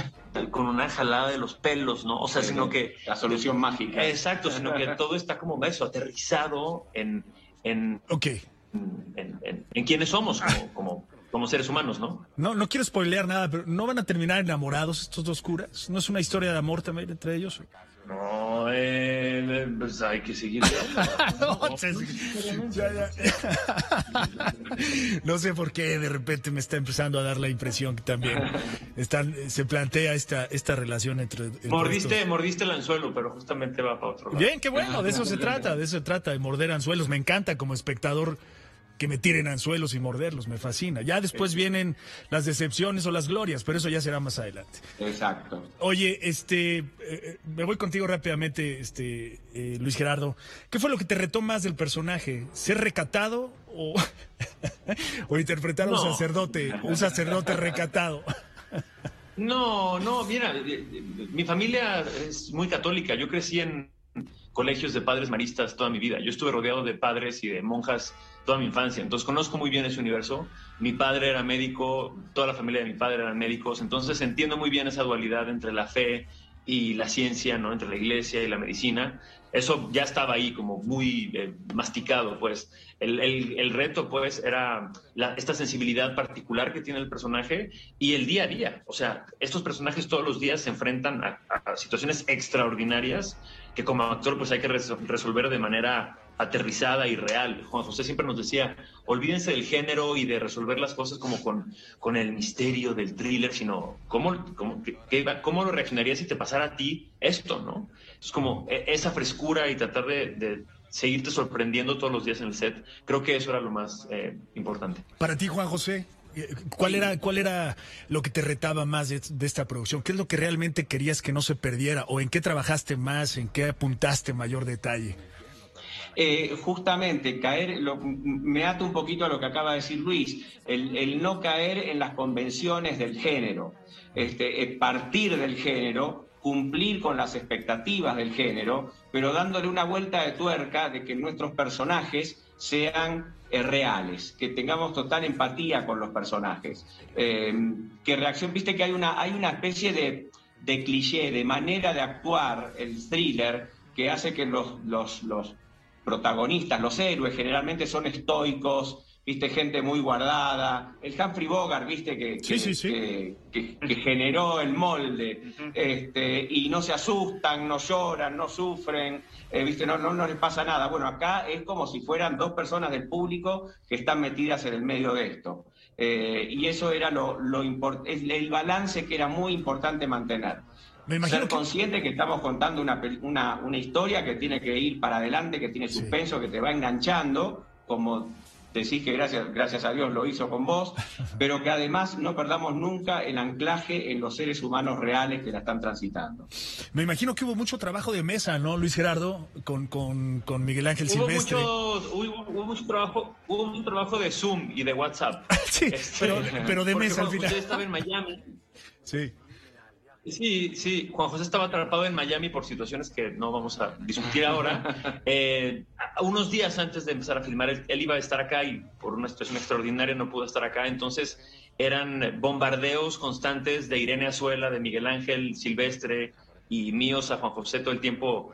con 0.51 0.67
una 0.67 0.89
jalada 0.89 1.31
de 1.31 1.39
los 1.39 1.55
pelos, 1.55 2.07
¿no? 2.07 2.19
O 2.19 2.29
sea, 2.29 2.43
sino 2.43 2.71
que... 2.71 2.95
La 3.07 3.17
solución 3.17 3.59
mágica. 3.59 4.07
Exacto, 4.07 4.51
sino 4.51 4.73
que 4.75 4.87
todo 4.97 5.15
está 5.15 5.39
como 5.39 5.63
eso, 5.65 5.85
aterrizado 5.85 6.87
en... 6.95 7.25
en 7.63 8.01
ok 8.09 8.27
en, 8.75 9.85
quiénes 9.85 10.09
somos 10.09 10.43
como, 10.75 11.07
como, 11.31 11.47
seres 11.47 11.69
humanos, 11.69 11.99
¿no? 12.01 12.27
No, 12.37 12.55
no 12.55 12.69
quiero 12.69 12.85
spoilear 12.85 13.27
nada, 13.27 13.51
pero 13.51 13.65
¿no 13.67 13.87
van 13.87 13.99
a 13.99 14.05
terminar 14.05 14.41
enamorados 14.41 15.03
estos 15.03 15.25
dos 15.25 15.43
curas? 15.43 15.91
¿No 15.91 15.99
es 15.99 16.09
una 16.09 16.21
historia 16.21 16.53
de 16.53 16.59
amor 16.59 16.83
también 16.83 17.11
entre 17.11 17.37
ellos? 17.37 17.61
No, 18.07 18.67
eh, 18.73 19.69
pues 19.79 20.03
hay 20.03 20.23
que 20.23 20.35
seguir. 20.35 20.63
no, 25.25 25.39
sé 25.39 25.55
por 25.55 25.71
qué 25.71 26.01
de 26.01 26.09
repente 26.09 26.51
me 26.51 26.59
está 26.59 26.77
empezando 26.79 27.21
a 27.21 27.23
dar 27.23 27.39
la 27.39 27.49
impresión 27.49 27.95
que 27.95 28.03
también 28.03 28.43
están, 28.97 29.35
se 29.49 29.65
plantea 29.65 30.15
esta, 30.15 30.47
esta 30.47 30.75
relación 30.75 31.21
entre. 31.21 31.53
mordiste, 31.69 32.25
mordiste 32.25 32.65
el 32.65 32.73
anzuelo, 32.73 33.15
pero 33.15 33.31
justamente 33.31 33.83
va 33.83 34.01
para 34.01 34.13
otro 34.13 34.31
lado. 34.31 34.39
Bien, 34.39 34.59
qué 34.59 34.69
bueno, 34.69 35.05
de 35.05 35.11
eso 35.11 35.25
se 35.25 35.37
trata, 35.37 35.77
de 35.77 35.85
eso 35.85 35.99
se 35.99 36.03
trata, 36.03 36.33
de 36.33 36.41
morder 36.41 36.73
anzuelos. 36.73 37.09
Me 37.09 37.17
encanta 37.17 37.57
como 37.57 37.73
espectador 37.73 38.37
que 39.03 39.09
me 39.09 39.19
tiren 39.19 39.49
anzuelos 39.49 39.95
y 39.95 39.99
morderlos, 39.99 40.47
me 40.47 40.59
fascina. 40.59 41.03
Ya 41.03 41.21
después 41.21 41.57
vienen 41.57 41.97
las 42.31 42.45
decepciones 42.45 43.05
o 43.05 43.11
las 43.11 43.27
glorias, 43.27 43.65
pero 43.65 43.79
eso 43.79 43.89
ya 43.89 44.01
será 44.01 44.21
más 44.21 44.39
adelante. 44.39 44.79
Exacto. 45.01 45.69
Oye, 45.81 46.21
este, 46.23 46.79
eh, 46.79 46.85
eh, 47.01 47.39
me 47.57 47.65
voy 47.65 47.77
contigo 47.79 48.07
rápidamente, 48.07 48.79
este, 48.79 49.41
eh, 49.55 49.77
Luis 49.81 49.97
Gerardo. 49.97 50.37
¿Qué 50.71 50.79
fue 50.79 50.89
lo 50.89 50.99
que 50.99 51.05
te 51.05 51.17
retó 51.17 51.41
más 51.41 51.65
del 51.65 51.75
personaje? 51.75 52.47
¿Ser 52.53 52.79
recatado 52.79 53.53
o, 53.67 54.01
o 55.29 55.37
interpretar 55.37 55.89
a 55.89 55.91
un 55.91 55.99
sacerdote, 55.99 56.73
un 56.85 56.97
sacerdote 56.97 57.57
recatado? 57.57 58.23
No, 59.37 59.99
no, 59.99 60.23
mira, 60.23 60.55
mi 61.33 61.45
familia 61.45 62.05
es 62.25 62.53
muy 62.53 62.69
católica. 62.69 63.17
Yo 63.17 63.27
crecí 63.29 63.59
en 63.59 63.91
colegios 64.53 64.93
de 64.93 65.01
padres 65.01 65.29
maristas 65.29 65.75
toda 65.75 65.91
mi 65.91 65.99
vida. 65.99 66.21
Yo 66.21 66.31
estuve 66.31 66.53
rodeado 66.53 66.85
de 66.85 66.95
padres 66.95 67.43
y 67.43 67.49
de 67.49 67.63
monjas 67.63 68.15
toda 68.45 68.59
mi 68.59 68.67
infancia, 68.67 69.03
entonces 69.03 69.25
conozco 69.25 69.59
muy 69.59 69.71
bien 69.71 69.85
ese 69.85 70.01
universo. 70.01 70.49
Mi 70.81 70.93
padre 70.93 71.31
era 71.31 71.43
médico, 71.43 72.17
toda 72.35 72.49
la 72.49 72.55
familia 72.55 72.83
de 72.83 72.93
mi 72.93 72.99
padre 72.99 73.23
eran 73.23 73.39
médicos, 73.39 73.81
entonces 73.81 74.21
entiendo 74.21 74.57
muy 74.57 74.71
bien 74.71 74.89
esa 74.89 75.03
dualidad 75.03 75.49
entre 75.49 75.73
la 75.73 75.87
fe 75.87 76.27
y 76.65 76.95
la 76.95 77.09
ciencia, 77.09 77.59
¿no? 77.59 77.73
Entre 77.73 77.89
la 77.89 77.97
iglesia 77.97 78.43
y 78.43 78.49
la 78.49 78.59
medicina. 78.59 79.21
Eso 79.53 79.91
ya 79.93 80.03
estaba 80.03 80.35
ahí 80.35 80.55
como 80.55 80.79
muy 80.79 81.31
eh, 81.35 81.55
masticado, 81.75 82.39
pues. 82.39 82.71
El, 83.01 83.21
el, 83.21 83.71
reto, 83.71 84.09
pues, 84.09 84.43
era 84.45 84.93
esta 85.37 85.55
sensibilidad 85.55 86.15
particular 86.15 86.73
que 86.73 86.81
tiene 86.81 87.01
el 87.01 87.09
personaje 87.09 87.71
y 87.99 88.15
el 88.15 88.27
día 88.27 88.45
a 88.45 88.47
día. 88.47 88.83
O 88.87 88.93
sea, 88.93 89.27
estos 89.41 89.63
personajes 89.63 90.07
todos 90.07 90.25
los 90.25 90.39
días 90.39 90.61
se 90.61 90.71
enfrentan 90.71 91.23
a 91.25 91.41
situaciones 91.77 92.25
extraordinarias 92.29 93.37
que 93.75 93.85
como 93.85 94.05
actor, 94.05 94.39
pues, 94.39 94.53
hay 94.53 94.61
que 94.61 94.69
resolver 94.69 95.49
de 95.49 95.59
manera 95.59 96.17
aterrizada 96.43 97.07
y 97.07 97.17
real. 97.17 97.65
Juan 97.71 97.85
José 97.85 98.05
siempre 98.05 98.27
nos 98.27 98.37
decía, 98.37 98.77
olvídense 99.07 99.51
del 99.51 99.65
género 99.65 100.17
y 100.17 100.25
de 100.25 100.39
resolver 100.39 100.79
las 100.79 100.95
cosas 100.95 101.19
como 101.19 101.43
con, 101.43 101.75
con 101.99 102.17
el 102.17 102.33
misterio 102.33 102.95
del 102.95 103.15
thriller, 103.15 103.53
sino 103.53 103.97
cómo, 104.09 104.55
cómo, 104.55 104.83
cómo 105.43 105.65
lo 105.65 105.73
reaccionarías 105.73 106.19
si 106.19 106.27
te 106.27 106.37
pasara 106.37 106.65
a 106.65 106.77
ti 106.77 107.11
esto, 107.21 107.61
¿no? 107.61 107.89
Es 108.21 108.33
como 108.33 108.67
e, 108.71 108.85
esa 108.89 109.11
frescura 109.11 109.69
y 109.71 109.77
tratar 109.77 110.07
de, 110.07 110.65
seguirte 110.91 111.31
sorprendiendo 111.31 111.97
todos 111.99 112.13
los 112.13 112.25
días 112.25 112.41
en 112.41 112.49
el 112.49 112.55
set. 112.55 112.85
Creo 113.05 113.23
que 113.23 113.37
eso 113.37 113.51
era 113.51 113.61
lo 113.61 113.71
más 113.71 114.07
eh, 114.11 114.37
importante. 114.55 115.03
Para 115.19 115.37
ti, 115.37 115.49
Juan 115.49 115.67
José, 115.67 116.07
eh, 116.35 116.55
¿Cuál 116.77 116.95
era, 116.95 117.19
¿Cuál 117.19 117.39
era 117.39 117.77
lo 118.09 118.23
que 118.23 118.31
te 118.31 118.41
retaba 118.41 118.85
más 118.87 119.09
de, 119.09 119.21
de, 119.21 119.47
esta 119.47 119.67
producción? 119.67 120.03
¿Qué 120.03 120.13
es 120.13 120.19
lo 120.19 120.27
que 120.27 120.37
realmente 120.37 120.85
querías 120.85 121.21
que 121.21 121.33
no 121.33 121.43
se 121.43 121.57
perdiera? 121.57 122.05
¿O 122.09 122.21
en 122.21 122.29
qué 122.29 122.41
trabajaste 122.41 122.97
más? 122.97 123.37
¿En 123.37 123.49
qué 123.49 123.67
apuntaste 123.67 124.33
mayor 124.33 124.65
detalle? 124.65 125.17
Eh, 126.15 126.57
justamente 126.63 127.41
caer, 127.41 127.81
me 128.05 128.65
ato 128.65 128.85
un 128.85 128.93
poquito 128.93 129.25
a 129.25 129.29
lo 129.29 129.41
que 129.41 129.47
acaba 129.47 129.71
de 129.71 129.77
decir 129.77 129.99
Luis, 129.99 130.47
el, 130.67 131.23
no 131.23 131.41
caer 131.41 131.79
en 131.79 131.99
las 131.99 132.15
convenciones 132.15 132.99
del 132.99 133.19
género, 133.19 133.75
este, 134.15 134.63
eh, 134.63 134.77
partir 134.79 135.37
del 135.39 135.57
género, 135.57 136.29
cumplir 136.41 137.01
con 137.01 137.17
las 137.17 137.35
expectativas 137.35 138.17
del 138.17 138.35
género, 138.35 138.93
pero 139.11 139.33
dándole 139.33 139.69
una 139.69 139.85
vuelta 139.85 140.25
de 140.25 140.33
tuerca 140.33 140.91
de 140.91 141.05
que 141.05 141.15
nuestros 141.15 141.53
personajes 141.53 142.45
sean 142.59 143.35
eh, 143.51 143.63
reales, 143.63 144.33
que 144.33 144.49
tengamos 144.49 144.93
total 144.93 145.25
empatía 145.25 145.87
con 145.87 145.99
los 145.99 146.11
personajes, 146.11 146.85
que 147.15 148.17
reacción, 148.17 148.53
viste 148.53 148.75
que 148.77 148.85
hay 148.85 148.93
una, 148.93 149.19
hay 149.19 149.33
una 149.33 149.51
especie 149.51 149.93
de, 149.93 150.31
de 150.61 150.85
cliché, 150.85 151.31
de 151.31 151.45
manera 151.45 151.95
de 151.95 152.01
actuar 152.01 152.75
el 152.77 153.09
thriller 153.09 153.71
que 153.95 154.11
hace 154.11 154.35
que 154.35 154.45
los, 154.45 154.83
los 154.85 155.55
protagonistas, 156.05 156.81
los 156.81 156.99
héroes, 156.99 157.37
generalmente 157.37 157.87
son 157.87 158.07
estoicos, 158.07 159.21
viste, 159.25 159.49
gente 159.49 159.83
muy 159.83 160.01
guardada. 160.01 160.97
El 161.01 161.15
Humphrey 161.21 161.47
Bogart, 161.47 161.87
viste, 161.87 162.17
que, 162.17 162.39
que, 162.39 163.95
generó 163.97 164.61
el 164.61 164.73
molde, 164.73 165.55
este, 165.75 166.47
y 166.51 166.69
no 166.69 166.83
se 166.83 166.93
asustan, 166.93 167.69
no 167.69 167.79
lloran, 167.79 168.37
no 168.37 168.49
sufren, 168.49 169.23
eh, 169.51 169.65
viste, 169.65 169.87
no, 169.87 169.99
no, 169.99 170.13
no 170.13 170.27
les 170.27 170.37
pasa 170.37 170.65
nada. 170.65 170.89
Bueno, 170.89 171.07
acá 171.07 171.49
es 171.49 171.63
como 171.63 171.87
si 171.87 172.01
fueran 172.01 172.37
dos 172.37 172.53
personas 172.53 172.91
del 172.91 173.09
público 173.09 173.71
que 173.89 173.97
están 173.97 174.21
metidas 174.21 174.65
en 174.65 174.75
el 174.75 174.83
medio 174.83 175.15
de 175.15 175.27
esto. 175.27 175.67
Eh, 175.97 176.49
y 176.51 176.67
eso 176.67 176.91
era 176.91 177.11
lo, 177.11 177.39
lo 177.39 177.63
el 177.63 178.51
balance 178.51 179.07
que 179.07 179.15
era 179.15 179.29
muy 179.29 179.53
importante 179.53 180.07
mantener. 180.07 180.63
Ser 181.27 181.49
consciente 181.49 182.03
que... 182.03 182.11
estamos 182.11 182.41
contando 182.41 182.81
una, 182.81 183.01
una, 183.23 183.57
una, 183.57 183.77
historia 183.77 184.25
que 184.25 184.37
tiene 184.37 184.61
que 184.61 184.79
ir 184.79 185.01
para 185.01 185.17
adelante, 185.17 185.59
que 185.59 185.69
tiene 185.69 185.89
suspenso, 185.89 186.41
que 186.41 186.49
te 186.49 186.61
va 186.61 186.71
enganchando, 186.71 187.67
como 187.87 188.31
decís 188.73 189.05
que 189.05 189.13
gracias, 189.13 189.53
gracias 189.53 189.85
a 189.85 189.93
Dios 189.93 190.13
lo 190.13 190.27
hizo 190.27 190.49
con 190.49 190.65
vos, 190.65 190.95
pero 191.39 191.63
que 191.63 191.71
además 191.71 192.19
no 192.19 192.35
perdamos 192.35 192.75
nunca 192.75 193.23
el 193.23 193.39
anclaje 193.39 194.13
en 194.13 194.21
los 194.21 194.37
seres 194.37 194.63
humanos 194.63 194.99
reales 194.99 195.43
que 195.43 195.53
la 195.53 195.59
están 195.59 195.81
transitando. 195.81 196.49
Me 196.93 197.03
imagino 197.03 197.35
que 197.35 197.45
hubo 197.45 197.55
mucho 197.55 197.79
trabajo 197.79 198.13
de 198.13 198.23
mesa, 198.23 198.59
¿no, 198.59 198.77
Luis 198.77 198.95
Gerardo? 198.95 199.49
Con, 199.65 199.87
con, 199.87 200.41
con 200.41 200.65
Miguel 200.65 200.87
Ángel 200.87 201.09
hubo 201.09 201.27
Silvestre. 201.27 201.57
Mucho, 201.57 202.15
hubo, 202.15 202.51
hubo, 202.51 202.65
mucho 202.65 202.87
trabajo, 202.87 203.37
hubo 203.49 203.67
mucho 203.67 203.85
trabajo 203.85 204.19
de 204.19 204.31
Zoom 204.31 204.71
y 204.75 204.83
de 204.83 204.93
WhatsApp. 204.93 205.51
sí, 205.71 205.87
este, 205.93 206.27
pero, 206.27 206.43
pero, 206.67 206.85
de 206.85 206.95
mesa 206.95 207.23
al 207.23 207.29
final. 207.29 207.47
Usted 207.47 207.59
estaba 207.59 207.83
en 207.83 207.91
Miami. 207.91 208.43
Sí. 209.03 209.33
Sí, 210.25 210.77
sí, 210.77 211.11
Juan 211.13 211.31
José 211.31 211.43
estaba 211.43 211.65
atrapado 211.65 212.05
en 212.05 212.15
Miami 212.15 212.49
por 212.49 212.65
situaciones 212.65 213.11
que 213.11 213.31
no 213.31 213.51
vamos 213.51 213.81
a 213.81 213.97
discutir 214.01 214.45
ahora. 214.45 215.21
Eh, 215.25 215.85
unos 216.21 216.51
días 216.51 216.79
antes 216.79 217.05
de 217.05 217.13
empezar 217.13 217.39
a 217.39 217.43
filmar, 217.43 217.71
él, 217.71 217.85
él, 217.89 218.03
iba 218.03 218.15
a 218.15 218.19
estar 218.19 218.41
acá 218.41 218.65
y 218.65 218.85
por 219.01 219.15
una 219.15 219.29
situación 219.29 219.57
extraordinaria 219.57 220.15
no 220.15 220.31
pudo 220.31 220.45
estar 220.45 220.65
acá. 220.65 220.87
Entonces 220.87 221.39
eran 221.79 222.39
bombardeos 222.41 223.19
constantes 223.19 223.89
de 223.89 223.99
Irene 223.99 224.27
Azuela, 224.27 224.71
de 224.71 224.81
Miguel 224.81 225.07
Ángel 225.07 225.55
Silvestre 225.55 226.35
y 226.73 226.91
míos 226.91 227.31
a 227.31 227.37
Juan 227.37 227.53
José 227.53 227.81
todo 227.81 227.93
el 227.93 228.01
tiempo. 228.01 228.53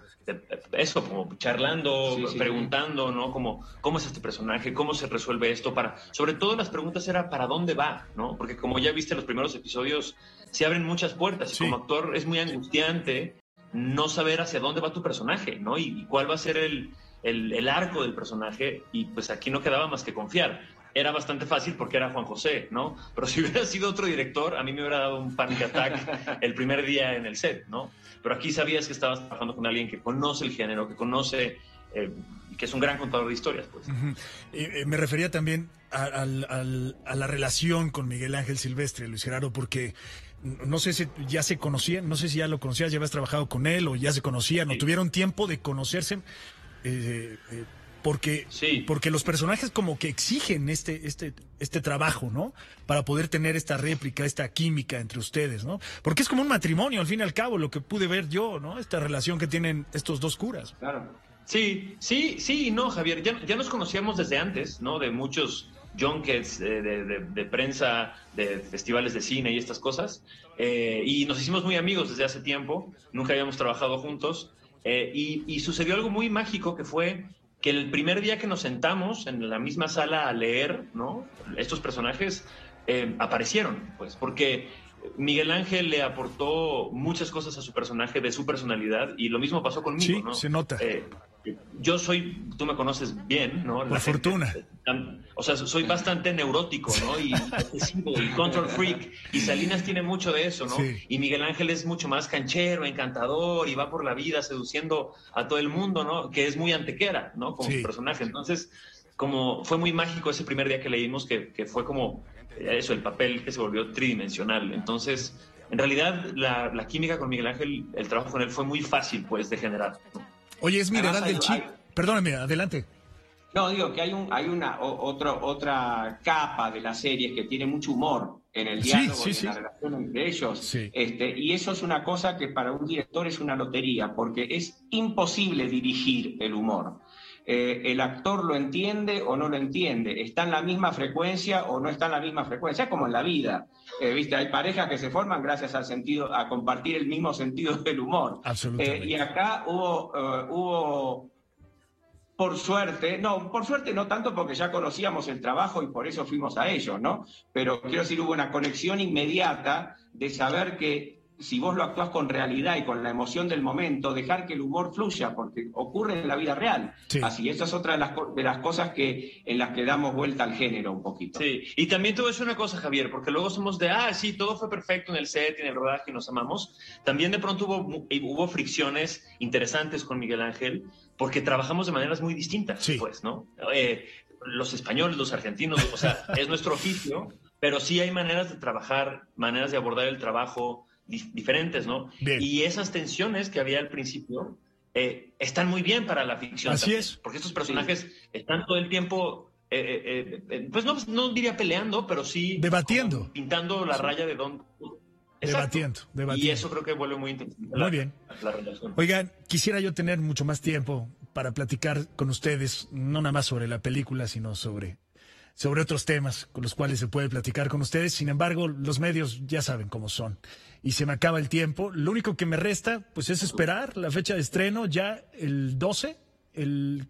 Eso, 0.72 1.04
como 1.04 1.32
charlando, 1.36 2.16
sí, 2.16 2.26
sí, 2.26 2.38
preguntando, 2.38 3.12
¿no? 3.12 3.30
Como, 3.30 3.64
¿cómo 3.80 3.98
es 3.98 4.06
este 4.06 4.20
personaje? 4.20 4.74
¿Cómo 4.74 4.92
se 4.92 5.06
resuelve 5.06 5.52
esto? 5.52 5.72
Para, 5.72 5.96
sobre 6.10 6.32
todo 6.34 6.56
las 6.56 6.68
preguntas 6.68 7.06
era 7.06 7.30
¿para 7.30 7.46
dónde 7.46 7.74
va? 7.74 8.08
¿no? 8.16 8.36
Porque 8.36 8.56
como 8.56 8.80
ya 8.80 8.90
viste 8.90 9.14
en 9.14 9.18
los 9.18 9.24
primeros 9.24 9.54
episodios, 9.54 10.16
se 10.50 10.66
abren 10.66 10.84
muchas 10.84 11.14
puertas. 11.14 11.54
Y 11.54 11.58
como 11.64 11.76
actor 11.76 12.16
es 12.16 12.26
muy 12.26 12.40
angustiante 12.40 13.36
no 13.72 14.08
saber 14.08 14.40
hacia 14.40 14.58
dónde 14.58 14.80
va 14.80 14.92
tu 14.92 15.00
personaje, 15.00 15.60
¿no? 15.60 15.78
Y, 15.78 15.84
y 15.84 16.06
cuál 16.06 16.28
va 16.28 16.34
a 16.34 16.38
ser 16.38 16.56
el, 16.56 16.90
el, 17.22 17.52
el, 17.52 17.68
arco 17.68 18.02
del 18.02 18.14
personaje. 18.14 18.82
Y 18.90 19.04
pues 19.04 19.30
aquí 19.30 19.52
no 19.52 19.62
quedaba 19.62 19.86
más 19.86 20.02
que 20.02 20.12
confiar. 20.12 20.60
Era 20.94 21.12
bastante 21.12 21.46
fácil 21.46 21.74
porque 21.74 21.96
era 21.96 22.10
Juan 22.10 22.24
José, 22.24 22.68
¿no? 22.70 22.96
Pero 23.14 23.26
si 23.26 23.40
hubiera 23.40 23.64
sido 23.66 23.90
otro 23.90 24.06
director, 24.06 24.56
a 24.56 24.62
mí 24.62 24.72
me 24.72 24.80
hubiera 24.80 24.98
dado 24.98 25.20
un 25.20 25.34
panic 25.36 25.62
attack 25.62 26.38
el 26.42 26.54
primer 26.54 26.84
día 26.84 27.14
en 27.14 27.26
el 27.26 27.36
set, 27.36 27.66
¿no? 27.68 27.90
Pero 28.22 28.34
aquí 28.34 28.52
sabías 28.52 28.86
que 28.86 28.92
estabas 28.92 29.20
trabajando 29.20 29.54
con 29.54 29.66
alguien 29.66 29.88
que 29.88 29.98
conoce 30.00 30.44
el 30.44 30.52
género, 30.52 30.88
que 30.88 30.96
conoce, 30.96 31.58
eh, 31.94 32.10
que 32.56 32.64
es 32.64 32.74
un 32.74 32.80
gran 32.80 32.98
contador 32.98 33.28
de 33.28 33.34
historias, 33.34 33.66
pues. 33.72 33.88
Uh 33.88 33.92
-huh. 33.92 34.16
eh, 34.52 34.84
me 34.86 34.96
refería 34.96 35.30
también 35.30 35.70
a, 35.90 36.04
a, 36.04 36.22
a, 36.22 37.14
la 37.14 37.26
relación 37.26 37.90
con 37.90 38.08
Miguel 38.08 38.34
Ángel 38.34 38.58
Silvestre, 38.58 39.08
Luis 39.08 39.22
Gerardo, 39.22 39.52
porque 39.52 39.94
no 40.42 40.78
sé 40.78 40.92
si 40.92 41.08
ya 41.26 41.42
se 41.42 41.58
conocían, 41.58 42.08
no 42.08 42.16
sé 42.16 42.28
si 42.28 42.38
ya 42.38 42.48
lo 42.48 42.60
conocías, 42.60 42.92
ya 42.92 42.98
habías 42.98 43.10
trabajado 43.10 43.48
con 43.48 43.66
él 43.66 43.88
o 43.88 43.96
ya 43.96 44.12
se 44.12 44.22
conocían, 44.22 44.68
sí. 44.68 44.74
o 44.74 44.78
tuvieron 44.78 45.10
tiempo 45.10 45.46
de 45.46 45.58
conocerse, 45.58 46.20
eh, 46.84 47.36
eh, 47.50 47.64
porque, 48.02 48.46
sí. 48.48 48.84
porque 48.86 49.10
los 49.10 49.24
personajes 49.24 49.70
como 49.70 49.98
que 49.98 50.08
exigen 50.08 50.68
este, 50.68 51.06
este, 51.06 51.34
este 51.58 51.80
trabajo, 51.80 52.30
¿no? 52.32 52.52
Para 52.86 53.04
poder 53.04 53.28
tener 53.28 53.56
esta 53.56 53.76
réplica, 53.76 54.24
esta 54.24 54.48
química 54.48 54.98
entre 54.98 55.18
ustedes, 55.18 55.64
¿no? 55.64 55.80
Porque 56.02 56.22
es 56.22 56.28
como 56.28 56.42
un 56.42 56.48
matrimonio, 56.48 57.00
al 57.00 57.06
fin 57.06 57.20
y 57.20 57.22
al 57.22 57.34
cabo, 57.34 57.58
lo 57.58 57.70
que 57.70 57.80
pude 57.80 58.06
ver 58.06 58.28
yo, 58.28 58.60
¿no? 58.60 58.78
Esta 58.78 59.00
relación 59.00 59.38
que 59.38 59.46
tienen 59.46 59.86
estos 59.92 60.20
dos 60.20 60.36
curas. 60.36 60.74
Claro. 60.78 61.12
Sí, 61.44 61.96
sí, 61.98 62.36
sí, 62.40 62.70
no, 62.70 62.90
Javier, 62.90 63.22
ya, 63.22 63.42
ya 63.46 63.56
nos 63.56 63.70
conocíamos 63.70 64.18
desde 64.18 64.36
antes, 64.36 64.82
¿no? 64.82 64.98
De 64.98 65.10
muchos 65.10 65.70
junkets 65.98 66.58
de, 66.58 66.82
de, 66.82 67.04
de, 67.04 67.18
de, 67.20 67.44
prensa, 67.44 68.14
de 68.34 68.58
festivales 68.58 69.14
de 69.14 69.22
cine 69.22 69.52
y 69.52 69.58
estas 69.58 69.78
cosas. 69.78 70.22
Eh, 70.58 71.02
y 71.06 71.24
nos 71.24 71.40
hicimos 71.40 71.64
muy 71.64 71.76
amigos 71.76 72.10
desde 72.10 72.24
hace 72.24 72.40
tiempo, 72.40 72.92
nunca 73.12 73.32
habíamos 73.32 73.56
trabajado 73.56 73.98
juntos. 73.98 74.52
Eh, 74.84 75.10
y, 75.14 75.44
y, 75.46 75.60
sucedió 75.60 75.94
algo 75.94 76.08
muy 76.08 76.30
mágico 76.30 76.76
que 76.76 76.84
fue 76.84 77.26
que 77.60 77.70
el 77.70 77.90
primer 77.90 78.20
día 78.20 78.38
que 78.38 78.46
nos 78.46 78.60
sentamos 78.60 79.26
en 79.26 79.48
la 79.48 79.58
misma 79.58 79.88
sala 79.88 80.28
a 80.28 80.32
leer, 80.32 80.84
¿no? 80.94 81.26
Estos 81.56 81.80
personajes 81.80 82.46
eh, 82.86 83.14
aparecieron, 83.18 83.94
pues, 83.98 84.16
porque 84.16 84.68
Miguel 85.16 85.50
Ángel 85.50 85.90
le 85.90 86.02
aportó 86.02 86.90
muchas 86.92 87.30
cosas 87.30 87.58
a 87.58 87.62
su 87.62 87.72
personaje, 87.72 88.20
de 88.20 88.32
su 88.32 88.46
personalidad, 88.46 89.14
y 89.16 89.28
lo 89.28 89.38
mismo 89.38 89.62
pasó 89.62 89.82
conmigo, 89.82 90.04
sí, 90.04 90.22
¿no? 90.22 90.34
se 90.34 90.48
nota. 90.48 90.76
Eh, 90.80 91.04
yo 91.80 91.98
soy, 91.98 92.46
tú 92.56 92.66
me 92.66 92.74
conoces 92.74 93.14
bien, 93.26 93.64
¿no? 93.64 93.84
La 93.84 93.90
Por 93.90 94.00
fortuna. 94.00 94.54
O 95.34 95.42
sea, 95.42 95.56
soy 95.56 95.84
bastante 95.84 96.32
neurótico, 96.32 96.92
¿no? 97.00 97.20
Y 97.20 97.32
y 98.04 98.28
control 98.30 98.68
freak. 98.68 99.12
Y 99.32 99.40
Salinas 99.40 99.84
tiene 99.84 100.02
mucho 100.02 100.32
de 100.32 100.46
eso, 100.46 100.66
¿no? 100.66 100.76
Sí. 100.76 100.96
Y 101.08 101.18
Miguel 101.18 101.42
Ángel 101.42 101.70
es 101.70 101.86
mucho 101.86 102.08
más 102.08 102.26
canchero, 102.26 102.84
encantador, 102.84 103.68
y 103.68 103.74
va 103.74 103.90
por 103.90 104.04
la 104.04 104.14
vida 104.14 104.42
seduciendo 104.42 105.14
a 105.32 105.46
todo 105.46 105.58
el 105.58 105.68
mundo, 105.68 106.04
¿no? 106.04 106.30
Que 106.30 106.46
es 106.46 106.56
muy 106.56 106.72
antequera, 106.72 107.32
¿no? 107.36 107.54
Como 107.56 107.70
sí. 107.70 107.76
su 107.76 107.82
personaje. 107.82 108.24
Entonces, 108.24 108.70
como 109.16 109.64
fue 109.64 109.78
muy 109.78 109.92
mágico 109.92 110.30
ese 110.30 110.44
primer 110.44 110.68
día 110.68 110.80
que 110.80 110.88
leímos, 110.88 111.26
que, 111.26 111.52
que 111.52 111.66
fue 111.66 111.84
como 111.84 112.24
eso, 112.58 112.92
el 112.92 113.02
papel 113.02 113.44
que 113.44 113.52
se 113.52 113.60
volvió 113.60 113.92
tridimensional. 113.92 114.72
Entonces, 114.72 115.34
en 115.70 115.78
realidad, 115.78 116.32
la, 116.34 116.72
la 116.74 116.86
química 116.86 117.18
con 117.18 117.28
Miguel 117.28 117.46
Ángel, 117.46 117.86
el 117.94 118.08
trabajo 118.08 118.32
con 118.32 118.42
él 118.42 118.50
fue 118.50 118.64
muy 118.64 118.80
fácil, 118.80 119.24
pues, 119.28 119.50
de 119.50 119.58
generar. 119.58 119.98
¿no? 120.14 120.27
Oye, 120.60 120.80
es 120.80 120.90
Mineral 120.90 121.24
del 121.24 121.38
Chip. 121.38 121.62
Perdóname, 121.94 122.34
adelante. 122.34 122.84
No, 123.54 123.70
digo 123.70 123.92
que 123.92 124.02
hay, 124.02 124.12
un, 124.12 124.28
hay 124.30 124.46
una 124.46 124.78
o, 124.80 125.08
otro, 125.08 125.40
otra 125.42 126.20
capa 126.22 126.70
de 126.70 126.80
la 126.80 126.94
serie 126.94 127.34
que 127.34 127.44
tiene 127.44 127.66
mucho 127.66 127.92
humor 127.92 128.42
en 128.52 128.68
el 128.68 128.82
diálogo 128.82 129.14
sí, 129.14 129.22
sí, 129.22 129.28
en 129.30 129.34
sí. 129.34 129.46
la 129.46 129.52
relación 129.54 129.94
entre 129.94 130.28
ellos. 130.28 130.74
Este, 130.74 131.38
y 131.38 131.52
eso 131.52 131.72
es 131.72 131.82
una 131.82 132.04
cosa 132.04 132.36
que 132.36 132.48
para 132.48 132.72
un 132.72 132.86
director 132.86 133.26
es 133.26 133.40
una 133.40 133.56
lotería, 133.56 134.14
porque 134.14 134.46
es 134.50 134.84
imposible 134.90 135.66
dirigir 135.66 136.36
el 136.40 136.54
humor. 136.54 137.00
Eh, 137.50 137.92
el 137.92 138.02
actor 138.02 138.44
lo 138.44 138.54
entiende 138.54 139.22
o 139.22 139.34
no 139.34 139.48
lo 139.48 139.56
entiende, 139.56 140.20
está 140.20 140.42
en 140.42 140.50
la 140.50 140.60
misma 140.60 140.92
frecuencia 140.92 141.62
o 141.64 141.80
no 141.80 141.88
está 141.88 142.04
en 142.04 142.12
la 142.12 142.20
misma 142.20 142.44
frecuencia, 142.44 142.84
es 142.84 142.90
como 142.90 143.06
en 143.06 143.12
la 143.12 143.22
vida. 143.22 143.68
Eh, 144.02 144.12
¿viste? 144.12 144.36
Hay 144.36 144.50
parejas 144.50 144.86
que 144.86 144.98
se 144.98 145.08
forman 145.08 145.42
gracias 145.42 145.74
al 145.74 145.86
sentido, 145.86 146.34
a 146.34 146.46
compartir 146.46 146.96
el 146.96 147.06
mismo 147.06 147.32
sentido 147.32 147.74
del 147.82 148.00
humor. 148.00 148.42
Absolutamente. 148.44 149.02
Eh, 149.02 149.08
y 149.08 149.14
acá 149.14 149.64
hubo, 149.66 150.10
uh, 150.10 150.52
hubo, 150.54 151.30
por 152.36 152.58
suerte, 152.58 153.16
no, 153.16 153.50
por 153.50 153.64
suerte 153.64 153.94
no 153.94 154.06
tanto 154.06 154.34
porque 154.34 154.54
ya 154.54 154.70
conocíamos 154.70 155.26
el 155.28 155.40
trabajo 155.40 155.82
y 155.82 155.86
por 155.86 156.06
eso 156.06 156.26
fuimos 156.26 156.58
a 156.58 156.68
ellos, 156.68 157.00
¿no? 157.00 157.24
Pero 157.54 157.80
quiero 157.80 158.00
decir, 158.00 158.20
hubo 158.20 158.32
una 158.32 158.52
conexión 158.52 159.00
inmediata 159.00 159.96
de 160.12 160.28
saber 160.28 160.76
que 160.76 161.17
si 161.38 161.60
vos 161.60 161.76
lo 161.76 161.84
actuás 161.84 162.10
con 162.10 162.28
realidad 162.28 162.76
y 162.76 162.84
con 162.84 163.02
la 163.02 163.10
emoción 163.10 163.48
del 163.48 163.62
momento, 163.62 164.12
dejar 164.12 164.46
que 164.46 164.54
el 164.54 164.60
humor 164.60 164.92
fluya, 164.94 165.34
porque 165.34 165.68
ocurre 165.72 166.20
en 166.20 166.28
la 166.28 166.36
vida 166.36 166.54
real. 166.54 166.94
Sí. 167.06 167.20
Así, 167.22 167.48
esa 167.48 167.64
es 167.64 167.72
otra 167.72 167.92
de 167.92 167.98
las, 167.98 168.12
de 168.34 168.42
las 168.42 168.58
cosas 168.58 168.90
que, 168.90 169.42
en 169.44 169.58
las 169.58 169.70
que 169.70 169.84
damos 169.84 170.14
vuelta 170.14 170.44
al 170.44 170.54
género 170.54 170.92
un 170.92 171.02
poquito. 171.02 171.38
Sí, 171.38 171.64
y 171.76 171.86
también 171.86 172.14
te 172.14 172.22
voy 172.22 172.30
a 172.30 172.32
decir 172.32 172.44
una 172.44 172.56
cosa, 172.56 172.78
Javier, 172.78 173.10
porque 173.10 173.30
luego 173.30 173.50
somos 173.50 173.78
de, 173.78 173.90
ah, 173.90 174.12
sí, 174.14 174.32
todo 174.32 174.56
fue 174.56 174.68
perfecto 174.68 175.12
en 175.12 175.18
el 175.18 175.26
set, 175.26 175.58
en 175.60 175.68
el 175.68 175.74
rodaje, 175.74 176.10
y 176.10 176.12
nos 176.12 176.28
amamos. 176.28 176.76
También 177.04 177.30
de 177.30 177.38
pronto 177.38 177.66
hubo, 177.66 178.06
hubo 178.22 178.48
fricciones 178.48 179.26
interesantes 179.38 180.04
con 180.04 180.18
Miguel 180.18 180.42
Ángel, 180.42 180.84
porque 181.16 181.40
trabajamos 181.40 181.86
de 181.86 181.92
maneras 181.92 182.20
muy 182.20 182.34
distintas, 182.34 182.84
sí. 182.84 182.96
pues, 182.98 183.22
¿no? 183.22 183.46
Eh, 183.72 184.08
los 184.44 184.72
españoles, 184.72 185.16
los 185.16 185.32
argentinos, 185.32 185.88
o 185.92 185.96
sea, 185.96 186.24
es 186.36 186.48
nuestro 186.48 186.74
oficio, 186.74 187.28
pero 187.60 187.80
sí 187.80 188.00
hay 188.00 188.10
maneras 188.10 188.50
de 188.50 188.56
trabajar, 188.56 189.28
maneras 189.36 189.70
de 189.70 189.76
abordar 189.76 190.06
el 190.06 190.18
trabajo, 190.18 190.87
diferentes, 191.08 191.86
¿no? 191.86 192.10
Bien. 192.20 192.40
Y 192.40 192.62
esas 192.62 192.92
tensiones 192.92 193.48
que 193.48 193.60
había 193.60 193.78
al 193.78 193.88
principio 193.88 194.58
eh, 194.94 195.32
están 195.38 195.68
muy 195.68 195.82
bien 195.82 196.06
para 196.06 196.24
la 196.24 196.36
ficción. 196.36 196.74
Así 196.74 196.82
también, 196.82 197.00
es. 197.00 197.16
Porque 197.16 197.38
estos 197.38 197.52
personajes 197.52 198.00
sí. 198.00 198.12
están 198.32 198.66
todo 198.66 198.78
el 198.78 198.88
tiempo, 198.88 199.50
eh, 199.70 200.42
eh, 200.50 200.68
pues 200.70 200.84
no, 200.84 200.96
no, 201.08 201.30
diría 201.30 201.56
peleando, 201.56 202.06
pero 202.06 202.24
sí... 202.24 202.58
Debatiendo. 202.58 203.32
Pintando 203.32 203.84
la 203.86 203.96
sí. 203.96 204.02
raya 204.02 204.26
de 204.26 204.34
dónde... 204.34 204.64
Debatiendo, 205.40 206.00
debatiendo. 206.14 206.46
Y 206.46 206.50
eso 206.50 206.68
creo 206.68 206.82
que 206.82 206.92
vuelve 206.94 207.16
muy 207.16 207.30
interesante. 207.30 207.68
Muy 207.68 207.78
la, 207.78 207.88
bien. 207.90 208.12
La 208.42 208.50
relación. 208.50 208.92
Oigan, 208.96 209.32
quisiera 209.46 209.78
yo 209.78 209.94
tener 209.94 210.18
mucho 210.18 210.44
más 210.44 210.60
tiempo 210.60 211.08
para 211.32 211.52
platicar 211.52 212.08
con 212.16 212.28
ustedes, 212.28 212.88
no 212.90 213.22
nada 213.22 213.30
más 213.30 213.46
sobre 213.46 213.68
la 213.68 213.80
película, 213.80 214.26
sino 214.26 214.56
sobre 214.56 214.98
sobre 215.58 215.82
otros 215.82 216.04
temas 216.04 216.46
con 216.52 216.62
los 216.62 216.76
cuales 216.76 217.00
se 217.00 217.08
puede 217.08 217.28
platicar 217.28 217.68
con 217.68 217.80
ustedes. 217.80 218.14
Sin 218.14 218.28
embargo, 218.28 218.68
los 218.68 219.00
medios 219.00 219.44
ya 219.44 219.60
saben 219.60 219.88
cómo 219.88 220.08
son. 220.08 220.38
Y 220.84 220.92
se 220.92 221.04
me 221.04 221.12
acaba 221.12 221.40
el 221.40 221.48
tiempo. 221.48 221.90
Lo 221.92 222.12
único 222.12 222.36
que 222.36 222.46
me 222.46 222.56
resta, 222.56 223.00
pues, 223.12 223.28
es 223.28 223.42
esperar 223.42 223.96
la 223.96 224.12
fecha 224.12 224.34
de 224.34 224.40
estreno 224.40 224.86
ya 224.86 225.24
el 225.32 225.76
12. 225.76 226.16
El, 226.54 227.08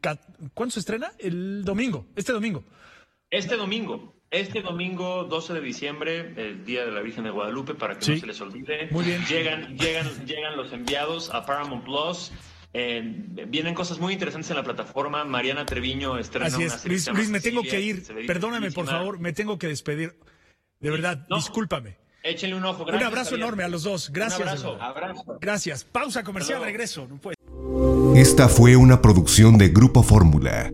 ¿Cuándo 0.55 0.73
se 0.73 0.81
estrena? 0.81 1.13
El 1.19 1.63
domingo, 1.63 2.07
este 2.17 2.33
domingo. 2.33 2.65
Este 3.31 3.55
domingo. 3.55 4.15
Este 4.31 4.63
domingo 4.63 5.25
12 5.25 5.53
de 5.53 5.61
diciembre, 5.61 6.33
el 6.37 6.65
Día 6.65 6.87
de 6.87 6.93
la 6.93 7.03
Virgen 7.03 7.25
de 7.25 7.31
Guadalupe, 7.31 7.75
para 7.75 7.99
que 7.99 8.05
sí. 8.07 8.13
no 8.13 8.21
se 8.21 8.27
les 8.29 8.41
olvide. 8.41 8.89
Muy 8.91 9.05
bien. 9.05 9.27
Llegan, 9.27 9.77
llegan, 9.77 10.27
llegan 10.27 10.57
los 10.57 10.73
enviados 10.73 11.29
a 11.35 11.45
Paramount 11.45 11.85
Plus. 11.85 12.33
Eh, 12.81 13.03
vienen 13.49 13.75
cosas 13.75 13.99
muy 13.99 14.13
interesantes 14.13 14.49
en 14.51 14.57
la 14.57 14.63
plataforma. 14.63 15.25
Mariana 15.25 15.67
Treviño 15.67 16.17
estrena 16.17 16.47
Así 16.47 16.63
es. 16.63 16.71
una 16.73 16.79
serie 16.79 16.97
Luis, 16.97 17.09
Luis 17.13 17.29
me 17.29 17.41
tengo 17.41 17.63
que 17.63 17.81
ir. 17.81 18.05
Perdóname, 18.25 18.71
por 18.71 18.87
favor, 18.87 19.19
me 19.19 19.33
tengo 19.33 19.59
que 19.59 19.67
despedir. 19.67 20.15
De 20.79 20.91
verdad, 20.91 21.27
no, 21.29 21.37
discúlpame. 21.37 21.97
Échenle 22.23 22.55
un 22.55 22.65
ojo. 22.65 22.85
Gracias, 22.85 23.03
un 23.03 23.07
abrazo 23.07 23.31
Javier. 23.31 23.47
enorme 23.47 23.65
a 23.65 23.69
los 23.69 23.83
dos. 23.83 24.11
Gracias. 24.13 24.41
Un 24.41 24.49
abrazo. 24.49 24.81
abrazo. 24.81 25.39
Gracias. 25.41 25.83
Pausa 25.83 26.23
comercial, 26.23 26.63
regreso. 26.63 27.09
Esta 28.15 28.49
fue 28.49 28.77
una 28.77 29.03
producción 29.03 29.59
de 29.59 29.71
Grupo 29.71 30.05
Fórmula. 30.05 30.71